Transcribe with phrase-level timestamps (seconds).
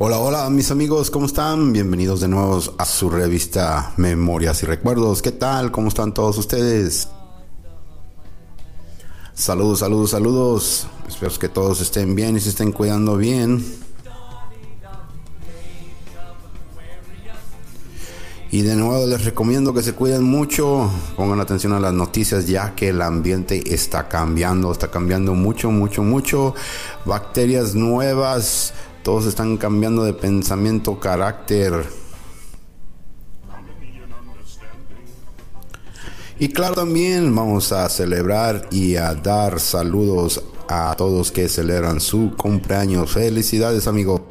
[0.00, 1.72] Hola, hola mis amigos, ¿cómo están?
[1.72, 5.22] Bienvenidos de nuevo a su revista Memorias y Recuerdos.
[5.22, 5.72] ¿Qué tal?
[5.72, 7.08] ¿Cómo están todos ustedes?
[9.34, 10.86] Saludos, saludos, saludos.
[11.08, 13.64] Espero que todos estén bien y se estén cuidando bien.
[18.52, 22.74] Y de nuevo les recomiendo que se cuiden mucho, pongan atención a las noticias ya
[22.74, 26.54] que el ambiente está cambiando, está cambiando mucho, mucho, mucho.
[27.04, 31.84] Bacterias nuevas, todos están cambiando de pensamiento, carácter.
[36.40, 42.34] Y claro, también vamos a celebrar y a dar saludos a todos que celebran su
[42.36, 43.10] cumpleaños.
[43.10, 44.27] Felicidades, amigo.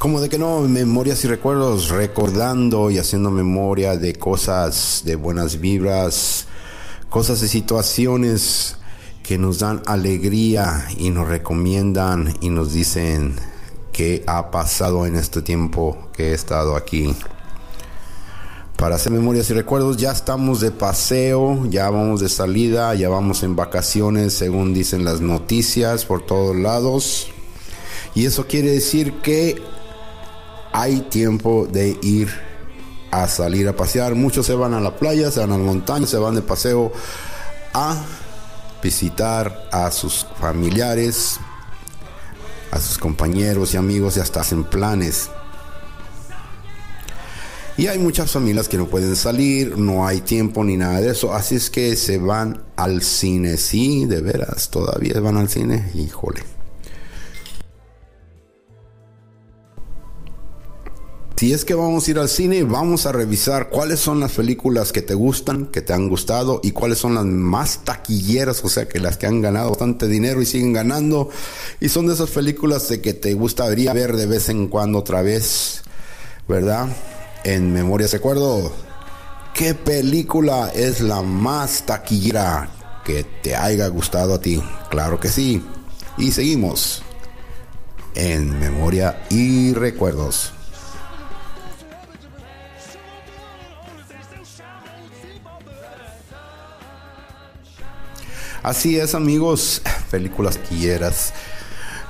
[0.00, 5.60] Como de que no, memorias y recuerdos, recordando y haciendo memoria de cosas, de buenas
[5.60, 6.46] vibras,
[7.10, 8.76] cosas y situaciones
[9.22, 13.36] que nos dan alegría y nos recomiendan y nos dicen
[13.92, 17.14] qué ha pasado en este tiempo que he estado aquí.
[18.78, 23.42] Para hacer memorias y recuerdos, ya estamos de paseo, ya vamos de salida, ya vamos
[23.42, 27.28] en vacaciones, según dicen las noticias por todos lados.
[28.14, 29.62] Y eso quiere decir que
[30.72, 32.28] hay tiempo de ir
[33.10, 34.14] a salir a pasear.
[34.14, 36.92] Muchos se van a la playa, se van a la montaña, se van de paseo
[37.74, 38.02] a
[38.82, 41.38] visitar a sus familiares,
[42.70, 45.30] a sus compañeros y amigos y hasta hacen planes.
[47.76, 51.32] Y hay muchas familias que no pueden salir, no hay tiempo ni nada de eso,
[51.32, 53.56] así es que se van al cine.
[53.56, 56.59] Sí, de veras, todavía van al cine, híjole.
[61.40, 64.92] Si es que vamos a ir al cine, vamos a revisar cuáles son las películas
[64.92, 68.86] que te gustan, que te han gustado y cuáles son las más taquilleras, o sea,
[68.86, 71.30] que las que han ganado bastante dinero y siguen ganando.
[71.80, 75.22] Y son de esas películas de que te gustaría ver de vez en cuando otra
[75.22, 75.80] vez,
[76.46, 76.94] ¿verdad?
[77.42, 78.74] En memoria recuerdo,
[79.54, 82.68] ¿qué película es la más taquillera
[83.02, 84.62] que te haya gustado a ti?
[84.90, 85.64] Claro que sí.
[86.18, 87.02] Y seguimos
[88.14, 90.52] en memoria y recuerdos.
[98.62, 101.32] Así es, amigos, películas quieras.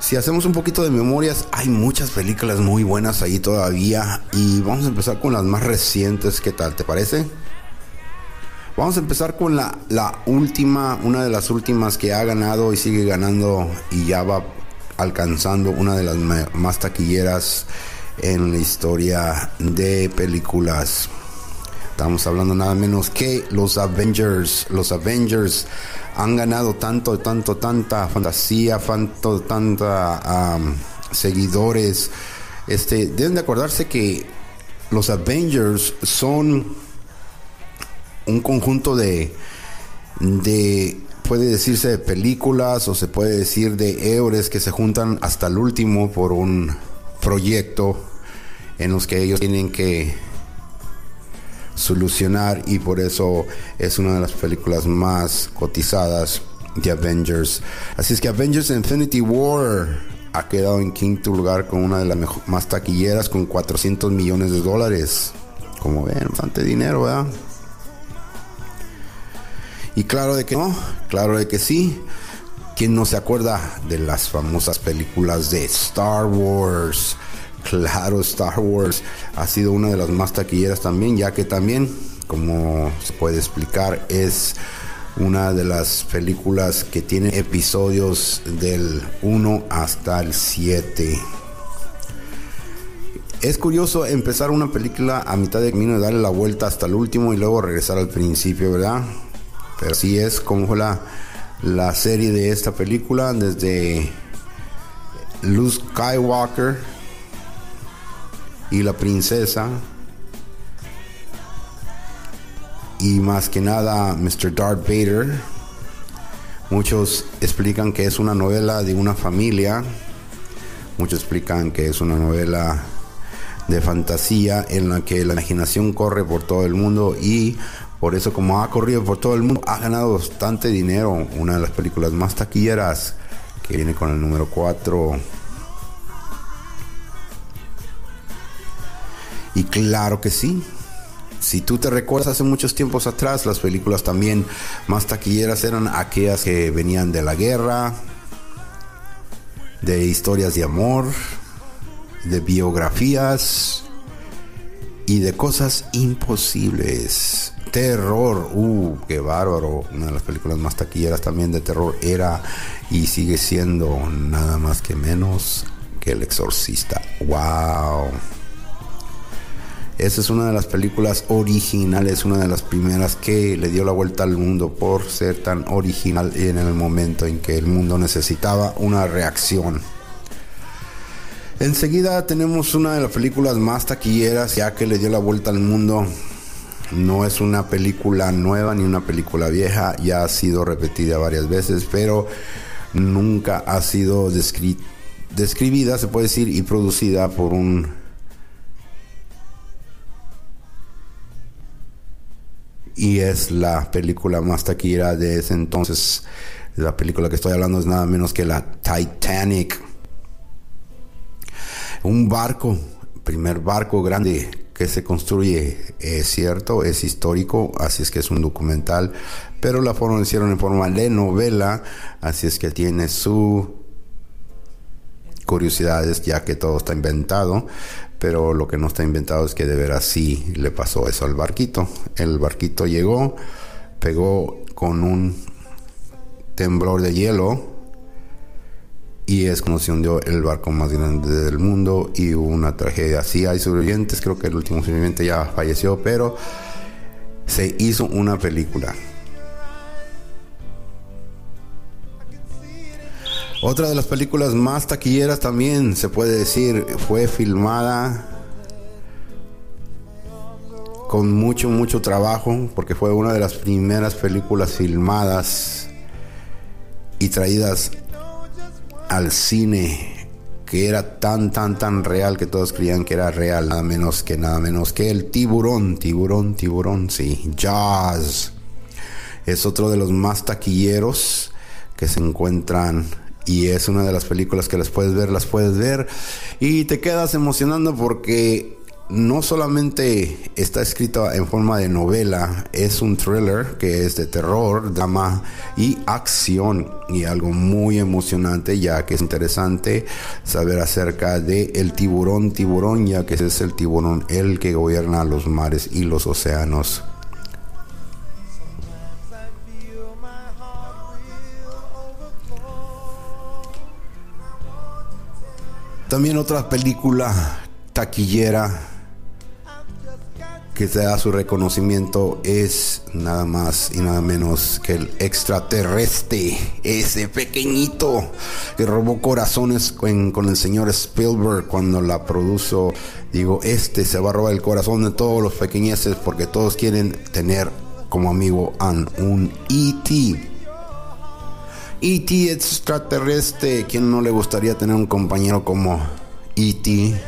[0.01, 4.21] Si hacemos un poquito de memorias, hay muchas películas muy buenas ahí todavía.
[4.33, 6.41] Y vamos a empezar con las más recientes.
[6.41, 6.75] ¿Qué tal?
[6.75, 7.25] ¿Te parece?
[8.75, 12.77] Vamos a empezar con la, la última, una de las últimas que ha ganado y
[12.77, 14.43] sigue ganando y ya va
[14.97, 16.17] alcanzando una de las
[16.53, 17.65] más taquilleras
[18.17, 21.09] en la historia de películas.
[22.01, 24.65] Estamos hablando nada menos que los Avengers.
[24.71, 25.67] Los Avengers
[26.15, 30.57] han ganado tanto, tanto, tanta fantasía, tanto, tanta
[31.11, 32.09] seguidores.
[32.65, 34.25] Este, deben de acordarse que
[34.89, 36.75] los Avengers son
[38.25, 39.35] un conjunto de,
[40.19, 45.45] de, puede decirse de películas o se puede decir de héroes que se juntan hasta
[45.45, 46.75] el último por un
[47.21, 47.95] proyecto
[48.79, 50.30] en los que ellos tienen que
[51.81, 53.45] solucionar y por eso
[53.79, 56.41] es una de las películas más cotizadas
[56.75, 57.61] de Avengers.
[57.97, 59.99] Así es que Avengers Infinity War
[60.33, 64.61] ha quedado en quinto lugar con una de las más taquilleras con 400 millones de
[64.61, 65.33] dólares.
[65.79, 67.25] Como ven, bastante dinero, ¿verdad?
[69.95, 70.73] Y claro de que no,
[71.09, 71.99] claro de que sí.
[72.77, 73.59] ¿Quién no se acuerda
[73.89, 77.17] de las famosas películas de Star Wars?
[77.69, 79.03] Claro, Star Wars
[79.35, 81.89] ha sido una de las más taquilleras también, ya que también,
[82.27, 84.55] como se puede explicar, es
[85.17, 91.19] una de las películas que tiene episodios del 1 hasta el 7.
[93.41, 96.93] Es curioso empezar una película a mitad de camino y darle la vuelta hasta el
[96.93, 99.03] último y luego regresar al principio, ¿verdad?
[99.79, 100.99] Pero así es como la,
[101.63, 104.11] la serie de esta película desde
[105.41, 106.77] Luke Skywalker
[108.71, 109.67] y la princesa.
[112.99, 114.55] Y más que nada, Mr.
[114.55, 115.39] Darth Vader.
[116.69, 119.83] Muchos explican que es una novela de una familia.
[120.97, 122.81] Muchos explican que es una novela
[123.67, 127.57] de fantasía en la que la imaginación corre por todo el mundo y
[127.99, 131.27] por eso como ha corrido por todo el mundo ha ganado bastante dinero.
[131.37, 133.15] Una de las películas más taquilleras
[133.67, 135.40] que viene con el número 4
[139.71, 140.63] claro que sí,
[141.39, 144.45] Si tú te recuerdas hace muchos tiempos atrás, las películas también
[144.85, 147.95] más taquilleras eran aquellas que venían de la guerra,
[149.81, 151.07] de historias de amor,
[152.25, 153.85] de biografías
[155.07, 157.53] y de cosas imposibles.
[157.71, 159.85] Terror, uh, qué bárbaro.
[159.91, 162.43] Una de las películas más taquilleras también de terror era
[162.91, 165.65] y sigue siendo nada más que menos
[165.99, 167.01] que El Exorcista.
[167.21, 168.11] ¡Wow!
[170.01, 173.91] Esa es una de las películas originales, una de las primeras que le dio la
[173.91, 178.73] vuelta al mundo por ser tan original en el momento en que el mundo necesitaba
[178.77, 179.79] una reacción.
[181.59, 185.59] Enseguida tenemos una de las películas más taquilleras ya que le dio la vuelta al
[185.59, 186.07] mundo.
[186.91, 191.87] No es una película nueva ni una película vieja, ya ha sido repetida varias veces,
[191.91, 192.25] pero
[192.95, 198.00] nunca ha sido describida, se puede decir, y producida por un
[203.01, 206.23] y es la película más taquillera de ese entonces.
[206.75, 209.81] La película que estoy hablando es nada menos que la Titanic.
[212.03, 212.77] Un barco,
[213.23, 218.39] primer barco grande que se construye, es cierto, es histórico, así es que es un
[218.39, 219.13] documental,
[219.59, 221.81] pero la forma hicieron en forma de novela,
[222.21, 223.81] así es que tiene su
[225.47, 227.65] curiosidades ya que todo está inventado,
[228.21, 231.33] pero lo que no está inventado es que de veras sí le pasó eso al
[231.33, 231.89] barquito.
[232.15, 233.35] El barquito llegó,
[233.99, 235.35] pegó con un
[236.53, 237.63] temblor de hielo
[239.25, 243.23] y es como se hundió el barco más grande del mundo y hubo una tragedia.
[243.23, 246.37] Sí hay sobrevivientes, creo que el último sobreviviente ya falleció, pero
[247.47, 248.93] se hizo una película.
[253.63, 258.27] Otra de las películas más taquilleras también se puede decir fue filmada
[261.07, 265.89] con mucho, mucho trabajo, porque fue una de las primeras películas filmadas
[267.19, 267.91] y traídas
[269.09, 270.27] al cine
[270.65, 274.39] que era tan, tan, tan real que todos creían que era real, nada menos que
[274.39, 278.53] nada menos que el tiburón, tiburón, tiburón, sí, Jazz.
[279.45, 281.51] Es otro de los más taquilleros
[281.95, 285.77] que se encuentran y es una de las películas que las puedes ver, las puedes
[285.77, 286.07] ver
[286.59, 288.77] y te quedas emocionando porque
[289.11, 294.93] no solamente está escrita en forma de novela, es un thriller que es de terror,
[294.93, 295.43] drama
[295.75, 300.05] y acción y algo muy emocionante ya que es interesante
[300.45, 305.45] saber acerca de el tiburón tiburón ya que es el tiburón el que gobierna los
[305.45, 307.03] mares y los océanos.
[316.11, 317.61] También otra película
[317.93, 318.81] taquillera
[320.75, 327.29] que se da su reconocimiento es nada más y nada menos que el extraterrestre, ese
[327.29, 328.29] pequeñito
[328.75, 332.93] que robó corazones con, el señor Spielberg cuando la produjo.
[333.31, 337.17] Digo, este se va a robar el corazón de todos los pequeñeces porque todos quieren
[337.31, 337.71] tener
[338.09, 340.50] como amigo a un E.T.
[342.03, 342.51] E.T.
[342.51, 346.01] extraterrestre, ¿quién no le gustaría tener un compañero como
[346.55, 347.21] E.T.?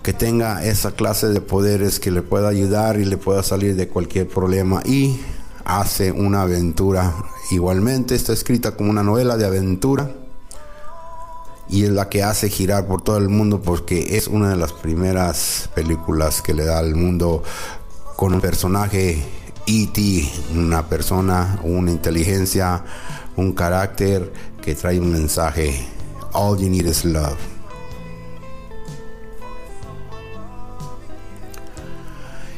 [0.00, 3.88] Que tenga esa clase de poderes que le pueda ayudar y le pueda salir de
[3.88, 5.20] cualquier problema y
[5.64, 7.12] hace una aventura.
[7.50, 10.08] Igualmente está escrita como una novela de aventura
[11.68, 14.72] y es la que hace girar por todo el mundo porque es una de las
[14.72, 17.42] primeras películas que le da al mundo
[18.14, 19.20] con un personaje
[19.66, 22.84] E.T., una persona, una inteligencia
[23.38, 25.86] un carácter que trae un mensaje.
[26.32, 27.38] All you need is love.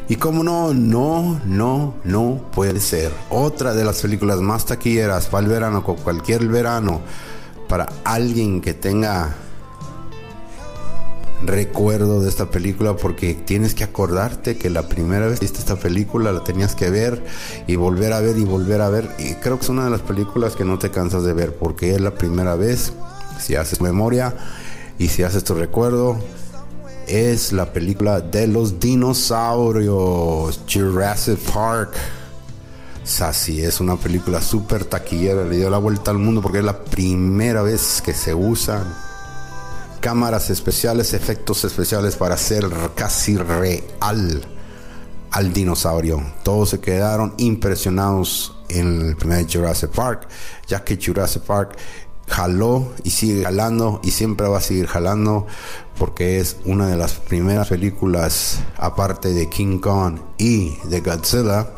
[0.09, 3.13] Y como no, no, no, no puede ser.
[3.29, 7.01] Otra de las películas más taquilleras para el verano, con cualquier verano,
[7.69, 9.37] para alguien que tenga
[11.43, 15.77] recuerdo de esta película porque tienes que acordarte que la primera vez que viste esta
[15.77, 17.25] película la tenías que ver
[17.67, 19.11] y volver a ver y volver a ver.
[19.19, 21.95] Y creo que es una de las películas que no te cansas de ver porque
[21.95, 22.93] es la primera vez
[23.39, 24.35] si haces memoria
[24.99, 26.19] y si haces tu recuerdo
[27.07, 31.95] es la película de los dinosaurios Jurassic Park.
[33.03, 36.85] Sassy es una película súper taquillera le dio la vuelta al mundo porque es la
[36.85, 39.10] primera vez que se usa
[40.01, 42.65] cámaras especiales, efectos especiales para hacer
[42.95, 44.43] casi real
[45.31, 46.23] al dinosaurio.
[46.43, 50.29] Todos se quedaron impresionados en el primer Jurassic Park,
[50.67, 51.77] ya que Jurassic Park
[52.27, 55.47] jaló y sigue jalando y siempre va a seguir jalando
[55.99, 61.73] porque es una de las primeras películas aparte de King Kong y de Godzilla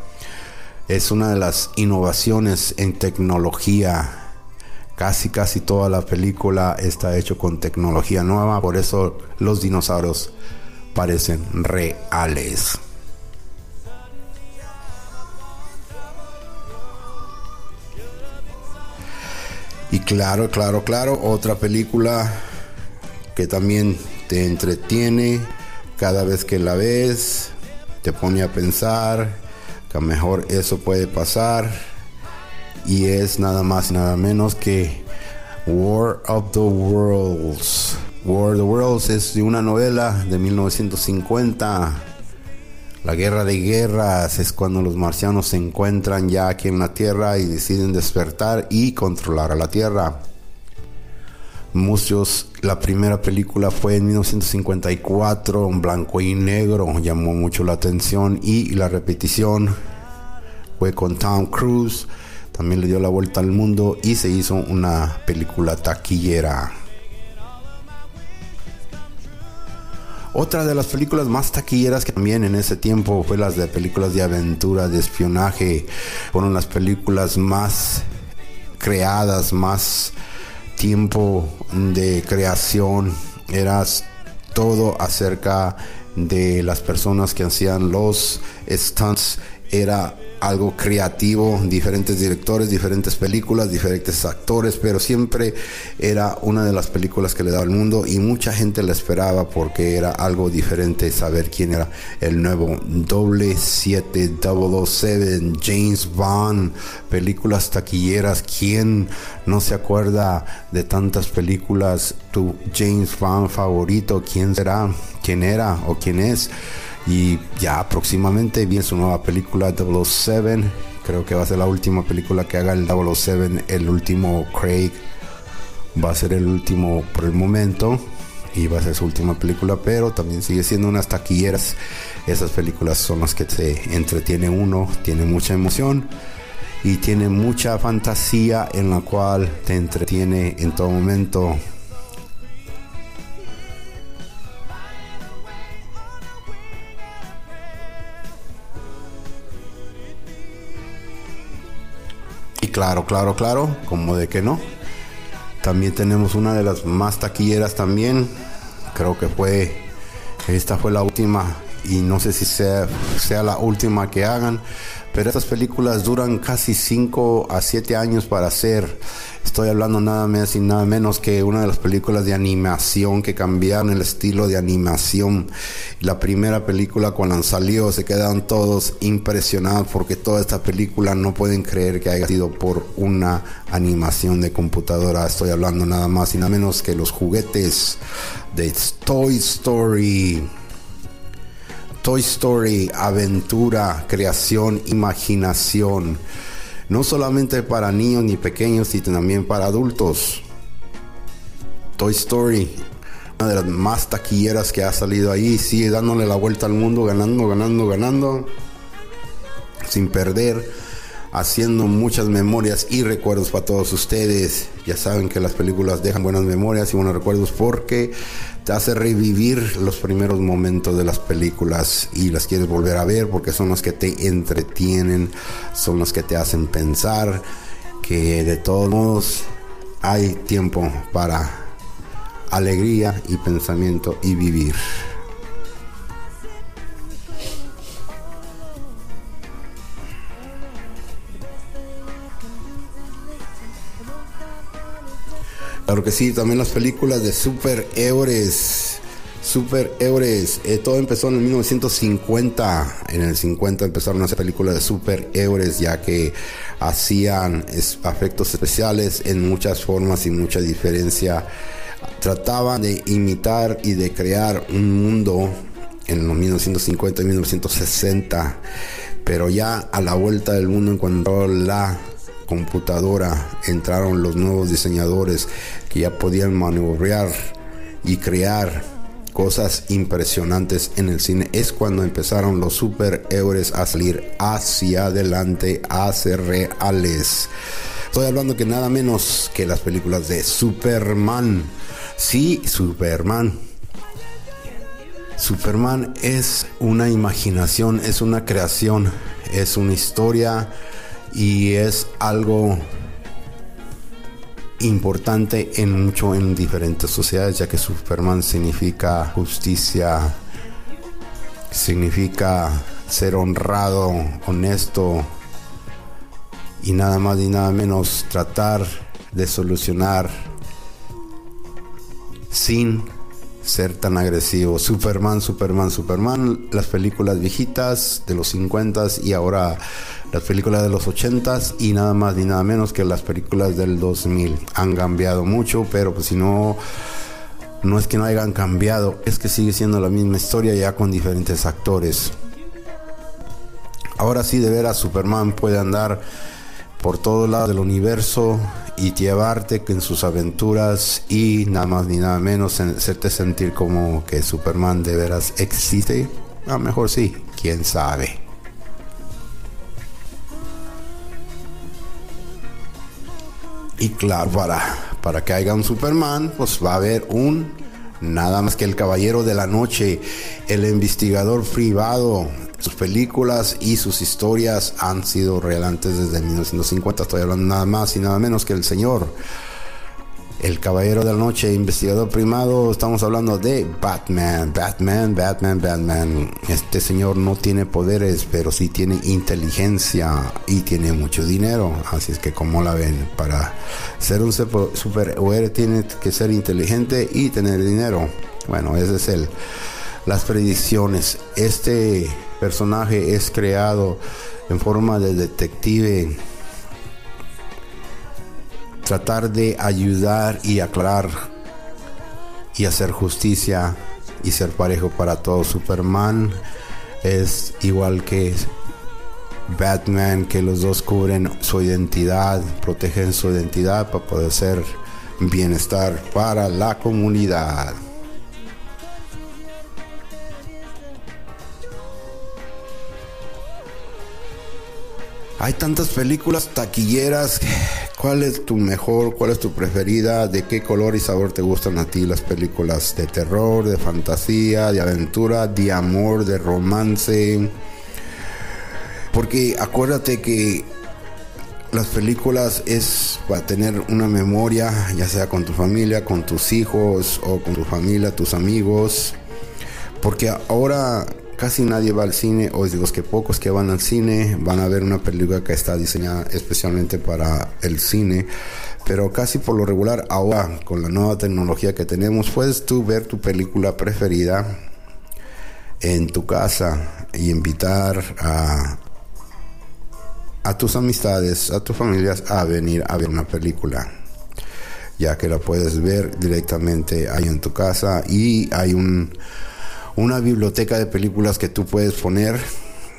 [0.88, 4.21] es una de las innovaciones en tecnología
[5.02, 10.32] casi casi toda la película está hecho con tecnología nueva por eso los dinosaurios
[10.94, 12.78] parecen reales.
[19.90, 22.32] Y claro, claro, claro, otra película
[23.34, 25.40] que también te entretiene
[25.96, 27.50] cada vez que la ves,
[28.02, 29.34] te pone a pensar
[29.90, 31.91] que a mejor eso puede pasar
[32.86, 35.02] y es nada más y nada menos que
[35.66, 37.96] War of the Worlds.
[38.24, 42.12] War of the Worlds es de una novela de 1950
[43.04, 47.36] la guerra de guerras es cuando los marcianos se encuentran ya aquí en la Tierra
[47.36, 50.20] y deciden despertar y controlar a la Tierra.
[51.72, 58.38] Muchos, la primera película fue en 1954, en blanco y negro, llamó mucho la atención
[58.40, 59.74] y la repetición
[60.78, 62.06] fue con Tom Cruise,
[62.52, 66.72] también le dio la vuelta al mundo y se hizo una película taquillera.
[70.34, 74.14] Otra de las películas más taquilleras que también en ese tiempo fue las de películas
[74.14, 75.86] de aventura, de espionaje.
[76.32, 78.02] Fueron las películas más
[78.78, 80.12] creadas, más
[80.76, 83.14] tiempo de creación.
[83.48, 84.04] Eras
[84.54, 85.76] todo acerca
[86.16, 88.40] de las personas que hacían los
[88.70, 89.38] stunts.
[89.70, 95.54] Era algo creativo, diferentes directores, diferentes películas, diferentes actores, pero siempre
[96.00, 99.48] era una de las películas que le daba al mundo y mucha gente la esperaba
[99.48, 101.88] porque era algo diferente saber quién era
[102.20, 106.72] el nuevo doble 7 007 James Bond,
[107.08, 109.08] películas taquilleras, quién
[109.46, 115.96] no se acuerda de tantas películas, tu James Bond favorito, quién será, quién era o
[115.96, 116.50] quién es.
[117.06, 120.62] Y ya próximamente viene su nueva película 007.
[121.04, 123.64] Creo que va a ser la última película que haga el 007.
[123.68, 124.92] El último Craig
[126.02, 127.98] va a ser el último por el momento.
[128.54, 129.76] Y va a ser su última película.
[129.76, 131.74] Pero también sigue siendo unas taquilleras.
[132.26, 134.88] Esas películas son las que te entretiene uno.
[135.02, 136.08] Tiene mucha emoción.
[136.84, 141.56] Y tiene mucha fantasía en la cual te entretiene en todo momento
[152.72, 154.58] claro, claro, claro, como de que no.
[155.62, 158.28] También tenemos una de las más taquilleras también.
[158.94, 159.86] Creo que fue,
[160.48, 164.60] esta fue la última y no sé si sea, sea la última que hagan,
[165.12, 168.98] pero estas películas duran casi 5 a 7 años para hacer.
[169.44, 173.34] Estoy hablando nada más y nada menos que una de las películas de animación que
[173.34, 175.50] cambiaron el estilo de animación.
[176.00, 181.62] La primera película cuando salió se quedaron todos impresionados porque toda esta película no pueden
[181.62, 185.26] creer que haya sido por una animación de computadora.
[185.26, 187.98] Estoy hablando nada más y nada menos que los juguetes
[188.56, 188.72] de
[189.04, 190.61] Toy Story.
[192.02, 196.18] Toy Story, aventura, creación, imaginación
[196.92, 200.42] no solamente para niños ni pequeños, sino también para adultos.
[201.96, 202.70] Toy Story,
[203.38, 207.04] una de las más taquilleras que ha salido ahí, sigue dándole la vuelta al mundo,
[207.04, 208.46] ganando, ganando, ganando,
[209.88, 210.70] sin perder,
[211.32, 214.68] haciendo muchas memorias y recuerdos para todos ustedes.
[214.84, 218.12] Ya saben que las películas dejan buenas memorias y buenos recuerdos porque
[218.64, 223.28] te hace revivir los primeros momentos de las películas y las quieres volver a ver
[223.28, 225.30] porque son los que te entretienen,
[225.74, 227.42] son los que te hacen pensar
[228.02, 229.42] que de todos modos
[230.00, 231.50] hay tiempo para
[232.50, 234.74] alegría y pensamiento y vivir.
[245.92, 248.96] Claro que sí, también las películas de superhéroes.
[249.42, 250.62] Superhéroes.
[250.64, 253.00] Eh, todo empezó en el 1950.
[253.10, 256.32] En el 50 empezaron a hacer películas de superhéroes ya que
[256.80, 261.46] hacían efectos especiales en muchas formas y mucha diferencia.
[262.20, 265.52] Trataban de imitar y de crear un mundo
[266.06, 268.60] en los 1950 y 1960.
[269.24, 272.00] Pero ya a la vuelta del mundo encontró la
[272.46, 275.48] computadora entraron los nuevos diseñadores
[275.88, 277.30] que ya podían maniobrar
[278.04, 278.82] y crear
[279.32, 281.48] cosas impresionantes en el cine.
[281.52, 287.48] Es cuando empezaron los superhéroes a salir hacia adelante, a ser reales.
[288.06, 291.62] Estoy hablando que nada menos que las películas de Superman.
[292.16, 293.58] Sí, Superman.
[295.36, 299.10] Superman es una imaginación, es una creación,
[299.52, 300.68] es una historia
[301.34, 302.78] y es algo
[304.80, 310.34] importante en mucho en diferentes sociedades, ya que Superman significa justicia,
[311.70, 312.70] significa
[313.08, 314.12] ser honrado,
[314.46, 315.24] honesto
[316.82, 318.84] y nada más y nada menos tratar
[319.30, 320.28] de solucionar
[322.50, 323.02] sin
[323.64, 324.78] ser tan agresivo.
[324.78, 329.78] Superman, Superman, Superman, las películas viejitas de los 50 y ahora
[330.32, 334.00] las películas de los 80 y nada más ni nada menos que las películas del
[334.00, 334.58] 2000.
[334.74, 336.76] Han cambiado mucho, pero pues si no
[337.82, 341.10] no es que no hayan cambiado, es que sigue siendo la misma historia ya con
[341.10, 342.32] diferentes actores.
[344.18, 346.20] Ahora sí, de veras, Superman puede andar
[347.02, 348.58] por todos lados del universo
[348.96, 354.42] y llevarte en sus aventuras y nada más ni nada menos hacerte sentir como que
[354.42, 356.28] Superman de veras existe.
[356.66, 358.38] A lo mejor sí, quién sabe.
[363.98, 364.80] Y claro, para,
[365.22, 367.72] para que haya un Superman, pues va a haber un
[368.20, 370.20] nada más que el Caballero de la Noche,
[370.68, 372.48] el investigador privado,
[372.82, 377.22] sus películas y sus historias han sido relantes desde 1950.
[377.22, 379.28] Estoy hablando nada más y nada menos que el señor.
[380.60, 386.50] El Caballero de la Noche, investigador primado, estamos hablando de Batman, Batman, Batman, Batman.
[386.68, 391.94] Este señor no tiene poderes, pero sí tiene inteligencia y tiene mucho dinero.
[392.10, 393.74] Así es que como la ven, para
[394.18, 398.28] ser un superhéroe tiene que ser inteligente y tener dinero.
[398.66, 399.48] Bueno, ese es el
[400.26, 401.38] las predicciones.
[401.56, 402.28] Este
[402.60, 404.18] personaje es creado
[404.68, 406.36] en forma de detective.
[409.04, 411.28] Tratar de ayudar y aclarar
[412.76, 413.96] y hacer justicia
[414.42, 415.64] y ser parejo para todo.
[415.64, 416.52] Superman
[417.22, 418.54] es igual que
[419.78, 424.84] Batman, que los dos cubren su identidad, protegen su identidad para poder ser
[425.40, 427.94] bienestar para la comunidad.
[435.62, 437.60] Hay tantas películas taquilleras.
[438.18, 439.36] ¿Cuál es tu mejor?
[439.36, 440.48] ¿Cuál es tu preferida?
[440.48, 444.90] ¿De qué color y sabor te gustan a ti las películas de terror, de fantasía,
[444.90, 447.70] de aventura, de amor, de romance?
[449.32, 450.84] Porque acuérdate que
[451.92, 457.40] las películas es para tener una memoria, ya sea con tu familia, con tus hijos
[457.44, 459.34] o con tu familia, tus amigos.
[460.20, 461.24] Porque ahora
[461.62, 464.88] casi nadie va al cine, o digo que pocos que van al cine van a
[464.88, 468.48] ver una película que está diseñada especialmente para el cine.
[469.06, 473.26] Pero casi por lo regular, ahora con la nueva tecnología que tenemos, puedes tú ver
[473.26, 474.76] tu película preferida
[476.00, 478.98] en tu casa y invitar a,
[480.64, 484.10] a tus amistades, a tus familias a venir a ver una película
[485.16, 489.30] ya que la puedes ver directamente ahí en tu casa y hay un
[490.16, 492.60] una biblioteca de películas que tú puedes poner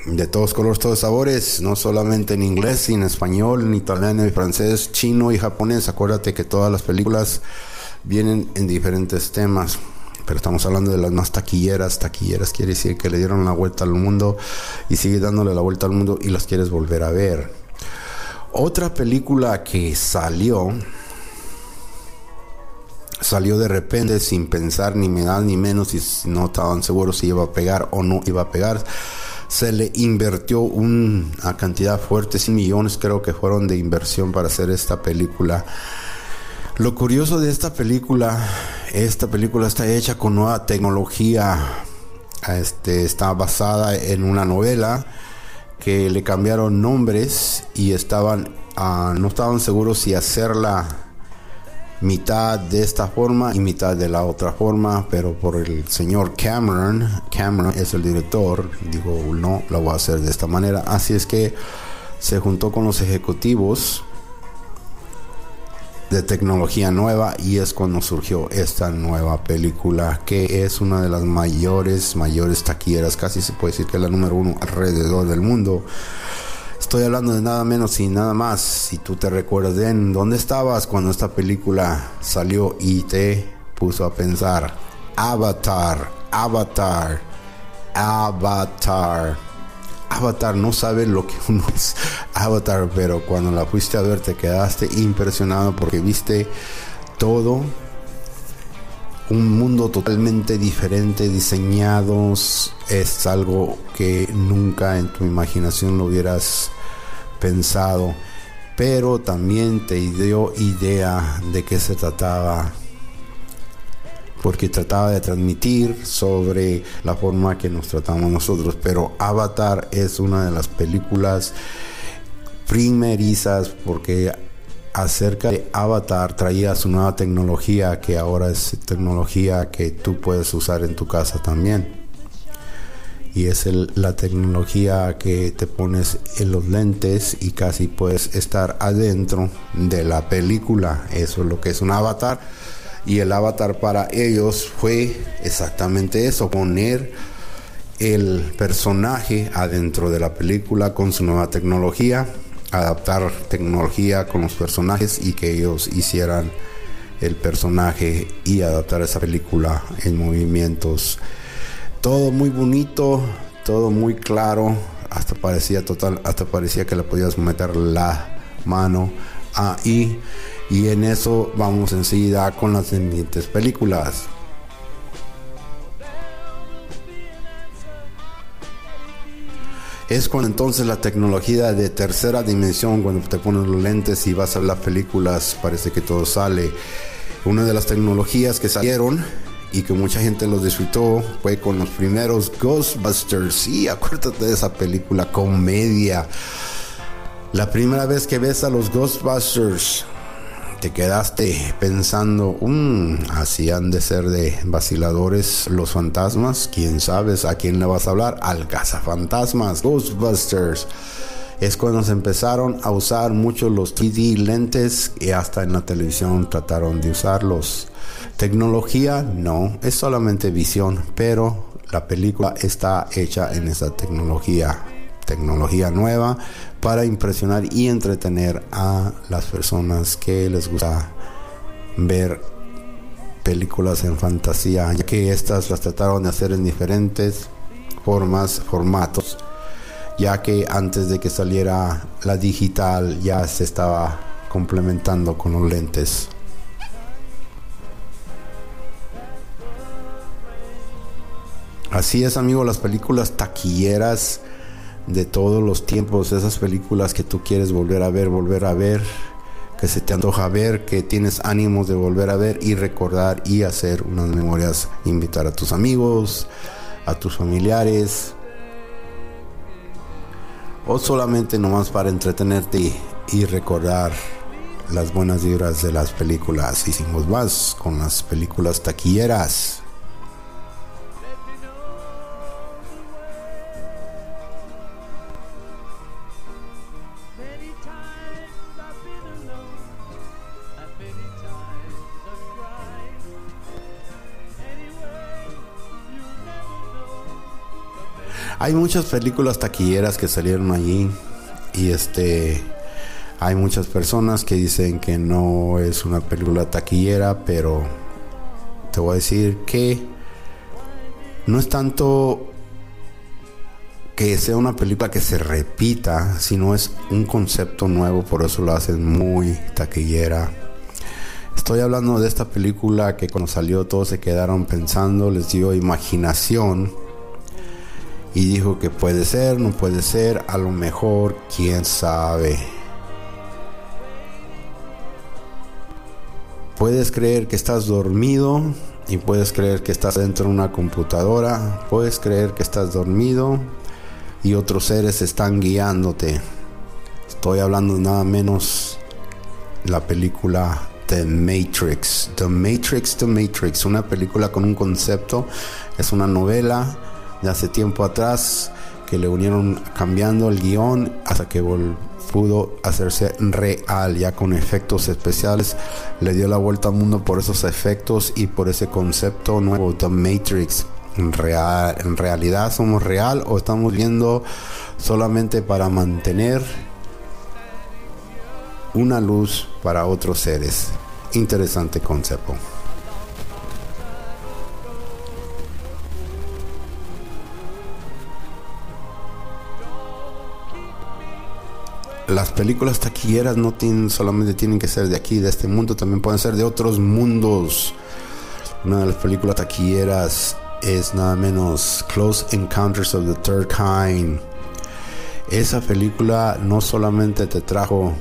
[0.06, 4.32] de todos colores, todos sabores, no solamente en inglés, sino en español, en italiano, en
[4.32, 5.88] francés, chino y japonés.
[5.88, 7.40] Acuérdate que todas las películas
[8.04, 9.78] vienen en diferentes temas,
[10.26, 11.98] pero estamos hablando de las más taquilleras.
[11.98, 14.36] Taquilleras quiere decir que le dieron la vuelta al mundo
[14.88, 17.50] y sigue dándole la vuelta al mundo y las quieres volver a ver.
[18.52, 20.68] Otra película que salió
[23.24, 27.42] salió de repente sin pensar ni más ni menos y no estaban seguros si iba
[27.42, 28.84] a pegar o no iba a pegar.
[29.48, 34.70] Se le invirtió una cantidad fuerte, 100 millones creo que fueron de inversión para hacer
[34.70, 35.64] esta película.
[36.76, 38.38] Lo curioso de esta película,
[38.92, 41.58] esta película está hecha con nueva tecnología.
[42.48, 45.06] Este, está basada en una novela
[45.78, 51.03] que le cambiaron nombres y estaban ah, no estaban seguros si hacerla
[52.04, 57.22] mitad de esta forma y mitad de la otra forma, pero por el señor Cameron,
[57.34, 60.84] Cameron es el director, digo, no, lo voy a hacer de esta manera.
[60.86, 61.54] Así es que
[62.18, 64.04] se juntó con los ejecutivos
[66.10, 71.24] de tecnología nueva y es cuando surgió esta nueva película que es una de las
[71.24, 75.84] mayores, mayores taquilleras, casi se puede decir que es la número uno alrededor del mundo
[76.84, 78.60] Estoy hablando de nada menos y nada más.
[78.60, 84.12] Si tú te recuerdas de dónde estabas cuando esta película salió y te puso a
[84.12, 84.76] pensar.
[85.16, 87.22] Avatar, Avatar,
[87.94, 89.38] Avatar,
[90.10, 91.96] Avatar, no sabe lo que uno es
[92.34, 96.46] Avatar, pero cuando la fuiste a ver te quedaste impresionado porque viste
[97.16, 97.62] todo
[99.30, 106.70] un mundo totalmente diferente, diseñados, es algo que nunca en tu imaginación lo hubieras
[107.44, 108.14] pensado,
[108.74, 112.72] pero también te dio idea de qué se trataba,
[114.42, 120.46] porque trataba de transmitir sobre la forma que nos tratamos nosotros, pero Avatar es una
[120.46, 121.52] de las películas
[122.66, 124.32] primerizas porque
[124.94, 130.82] acerca de Avatar traía su nueva tecnología que ahora es tecnología que tú puedes usar
[130.82, 132.03] en tu casa también.
[133.34, 139.50] Y es la tecnología que te pones en los lentes y casi puedes estar adentro
[139.74, 141.06] de la película.
[141.12, 142.40] Eso es lo que es un avatar.
[143.06, 147.12] Y el avatar para ellos fue exactamente eso, poner
[147.98, 152.26] el personaje adentro de la película con su nueva tecnología
[152.74, 156.50] adaptar tecnología con los personajes y que ellos hicieran
[157.20, 161.18] el personaje y adaptar esa película en movimientos.
[162.04, 163.22] Todo muy bonito,
[163.64, 164.76] todo muy claro,
[165.08, 169.10] hasta parecía total, hasta parecía que le podías meter la mano
[169.54, 170.20] ahí
[170.68, 174.24] y en eso vamos enseguida con las siguientes películas.
[180.10, 184.54] Es cuando entonces la tecnología de tercera dimensión, cuando te pones los lentes y vas
[184.56, 186.70] a ver las películas, parece que todo sale.
[187.46, 189.24] Una de las tecnologías que salieron
[189.74, 193.54] y que mucha gente los disfrutó fue con los primeros Ghostbusters.
[193.54, 196.28] Sí, acuérdate de esa película comedia.
[197.52, 200.04] La primera vez que ves a los Ghostbusters,
[200.80, 206.70] te quedaste pensando, um, así han de ser de vaciladores los fantasmas.
[206.72, 208.38] ¿Quién sabes a quién le vas a hablar?
[208.42, 210.86] Al cazafantasmas, Ghostbusters.
[211.60, 216.48] Es cuando se empezaron a usar mucho los 3D lentes y hasta en la televisión
[216.48, 217.88] trataron de usarlos.
[218.36, 224.82] Tecnología no, es solamente visión, pero la película está hecha en esa tecnología
[225.24, 226.36] tecnología nueva
[226.80, 231.08] para impresionar y entretener a las personas que les gusta
[231.96, 232.40] ver
[233.42, 237.48] películas en fantasía, ya que estas las trataron de hacer en diferentes
[238.04, 239.38] formas, formatos,
[240.18, 244.18] ya que antes de que saliera la digital ya se estaba
[244.48, 246.28] complementando con los lentes.
[251.94, 254.40] Así es, amigos, las películas taquilleras
[255.06, 259.00] de todos los tiempos, esas películas que tú quieres volver a ver, volver a ver,
[259.78, 263.62] que se te antoja ver, que tienes ánimos de volver a ver y recordar y
[263.62, 266.48] hacer unas memorias, invitar a tus amigos,
[267.06, 268.34] a tus familiares,
[270.88, 272.92] o solamente nomás para entretenerte
[273.28, 274.10] y recordar
[274.90, 276.88] las buenas vibras de las películas.
[276.88, 279.83] Hicimos más con las películas taquilleras.
[298.58, 301.10] Hay muchas películas taquilleras que salieron allí
[301.72, 302.62] y este
[303.40, 307.82] hay muchas personas que dicen que no es una película taquillera, pero
[308.92, 310.00] te voy a decir que
[311.46, 312.50] no es tanto
[314.14, 318.72] que sea una película que se repita, sino es un concepto nuevo, por eso lo
[318.72, 320.50] hacen muy taquillera.
[321.56, 327.03] Estoy hablando de esta película que cuando salió todos se quedaron pensando, les dio imaginación
[328.34, 332.58] y dijo que puede ser, no puede ser, a lo mejor, quién sabe.
[336.76, 338.60] Puedes creer que estás dormido
[339.06, 343.60] y puedes creer que estás dentro de una computadora, puedes creer que estás dormido
[344.42, 346.40] y otros seres están guiándote.
[347.28, 348.98] Estoy hablando nada menos
[349.84, 352.30] la película The Matrix.
[352.34, 355.46] The Matrix, The Matrix, una película con un concepto,
[355.96, 356.96] es una novela
[357.48, 358.70] hace tiempo atrás
[359.06, 361.62] que le unieron cambiando el guion hasta que
[362.32, 365.76] pudo hacerse real ya con efectos especiales.
[366.20, 370.08] Le dio la vuelta al mundo por esos efectos y por ese concepto nuevo The
[370.08, 370.86] Matrix.
[371.16, 374.42] Real, en realidad somos real o estamos viendo
[374.96, 376.60] solamente para mantener
[378.94, 380.88] una luz para otros seres
[381.34, 382.54] interesante concepto
[392.34, 396.20] las películas taquilleras no tienen, solamente tienen que ser de aquí, de este mundo, también
[396.20, 397.94] pueden ser de otros mundos.
[398.84, 404.40] Una de las películas taquilleras es nada menos Close Encounters of the Third Kind.
[405.48, 408.12] Esa película no solamente te trajo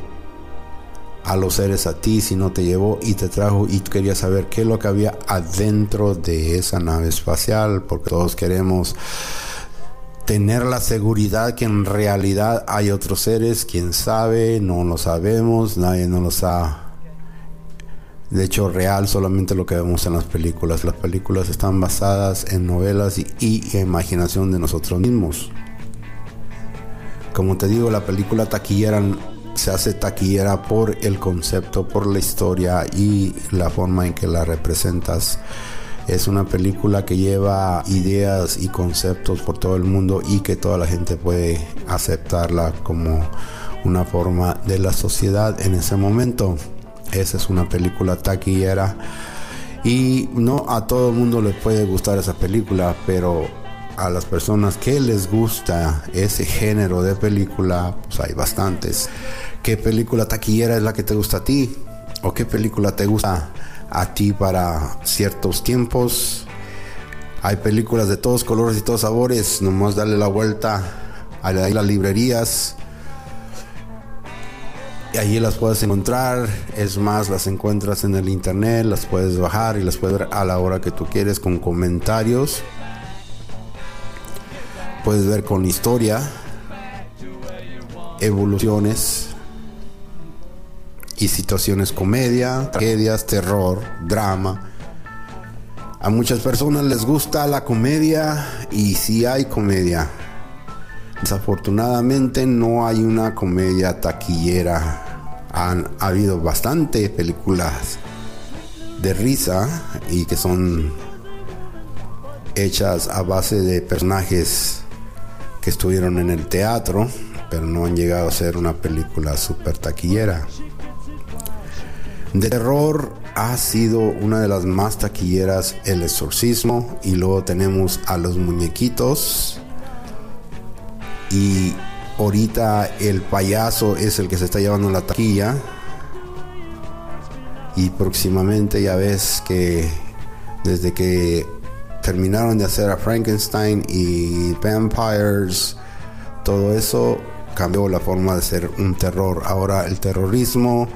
[1.23, 4.61] a los seres a ti, sino te llevó y te trajo y querías saber qué
[4.61, 8.95] es lo que había adentro de esa nave espacial, porque todos queremos
[10.25, 16.07] tener la seguridad que en realidad hay otros seres, quién sabe, no lo sabemos, nadie
[16.07, 16.83] nos lo sabe.
[18.29, 20.83] De hecho, real solamente lo que vemos en las películas.
[20.83, 25.51] Las películas están basadas en novelas y, y imaginación de nosotros mismos.
[27.33, 29.03] Como te digo, la película taquillera
[29.53, 34.43] se hace taquillera por el concepto, por la historia y la forma en que la
[34.45, 35.37] representas.
[36.07, 40.77] Es una película que lleva ideas y conceptos por todo el mundo y que toda
[40.77, 43.25] la gente puede aceptarla como
[43.85, 46.57] una forma de la sociedad en ese momento.
[47.13, 48.97] Esa es una película taquillera
[49.83, 53.47] y no a todo el mundo le puede gustar esa película, pero
[53.95, 59.09] a las personas que les gusta ese género de película, pues hay bastantes.
[59.61, 61.75] ¿Qué película taquillera es la que te gusta a ti?
[62.23, 63.51] ¿O qué película te gusta
[63.93, 66.45] a ti para ciertos tiempos?
[67.41, 70.83] Hay películas de todos colores y todos sabores, nomás darle la vuelta
[71.41, 72.75] a las librerías.
[75.13, 79.77] Y allí las puedes encontrar, es más, las encuentras en el internet, las puedes bajar
[79.77, 82.63] y las puedes ver a la hora que tú quieres con comentarios
[85.03, 86.21] puedes ver con historia,
[88.21, 89.32] evoluciones
[91.17, 94.69] y situaciones comedia, tragedias, terror, drama.
[95.99, 100.09] A muchas personas les gusta la comedia y si hay comedia.
[101.21, 105.45] Desafortunadamente no hay una comedia taquillera.
[105.53, 107.99] Han habido bastante películas
[109.01, 109.69] de risa
[110.09, 110.91] y que son
[112.55, 114.81] hechas a base de personajes
[115.61, 117.09] que estuvieron en el teatro,
[117.49, 120.45] pero no han llegado a ser una película super taquillera.
[122.33, 128.17] De terror ha sido una de las más taquilleras El Exorcismo y luego tenemos a
[128.17, 129.59] los muñequitos
[131.29, 131.73] y
[132.17, 135.55] ahorita el payaso es el que se está llevando la taquilla
[137.75, 139.87] y próximamente ya ves que
[140.63, 141.45] desde que
[142.01, 145.77] terminaron de hacer a Frankenstein y Vampires,
[146.43, 147.17] todo eso
[147.55, 149.43] cambió la forma de ser un terror.
[149.45, 150.87] Ahora el terrorismo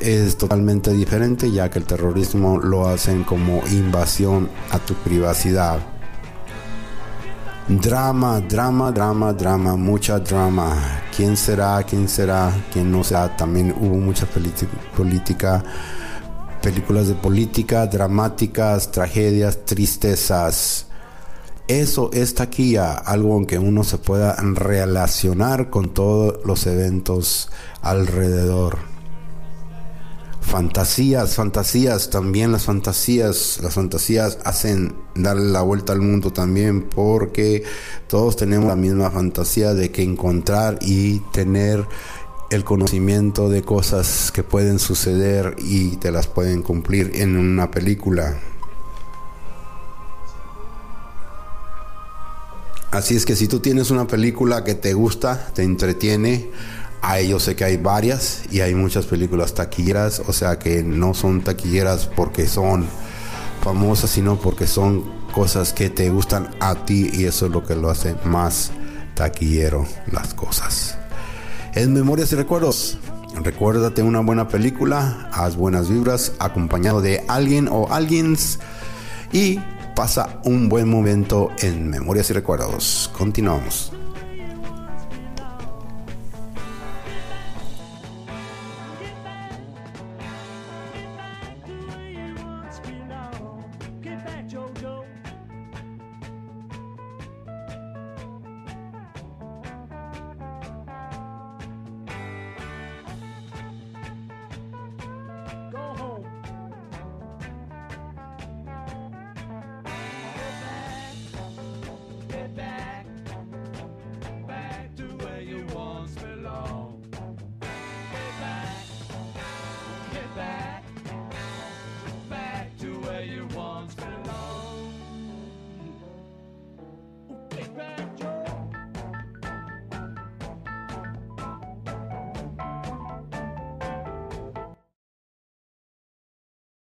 [0.00, 5.78] es totalmente diferente ya que el terrorismo lo hacen como invasión a tu privacidad.
[7.68, 11.02] Drama, drama, drama, drama, mucha drama.
[11.14, 11.82] ¿Quién será?
[11.84, 12.52] ¿Quién será?
[12.72, 13.36] ¿Quién no será?
[13.36, 14.26] También hubo mucha
[14.96, 15.62] política
[16.60, 20.86] películas de política, dramáticas, tragedias, tristezas.
[21.68, 28.78] Eso es taquilla, algo en que uno se pueda relacionar con todos los eventos alrededor.
[30.40, 37.62] Fantasías, fantasías, también las fantasías, las fantasías hacen darle la vuelta al mundo también porque
[38.08, 41.86] todos tenemos la misma fantasía de que encontrar y tener
[42.50, 48.40] el conocimiento de cosas que pueden suceder y te las pueden cumplir en una película.
[52.90, 56.50] Así es que si tú tienes una película que te gusta, te entretiene,
[57.02, 61.14] a yo sé que hay varias y hay muchas películas taquilleras, o sea que no
[61.14, 62.86] son taquilleras porque son
[63.62, 67.74] famosas, sino porque son cosas que te gustan a ti y eso es lo que
[67.76, 68.70] lo hace más
[69.14, 70.96] taquillero las cosas.
[71.74, 72.98] En Memorias y Recuerdos,
[73.42, 78.36] recuérdate una buena película, haz buenas vibras acompañado de alguien o alguien
[79.32, 79.60] y
[79.94, 83.10] pasa un buen momento en Memorias y Recuerdos.
[83.16, 83.92] Continuamos.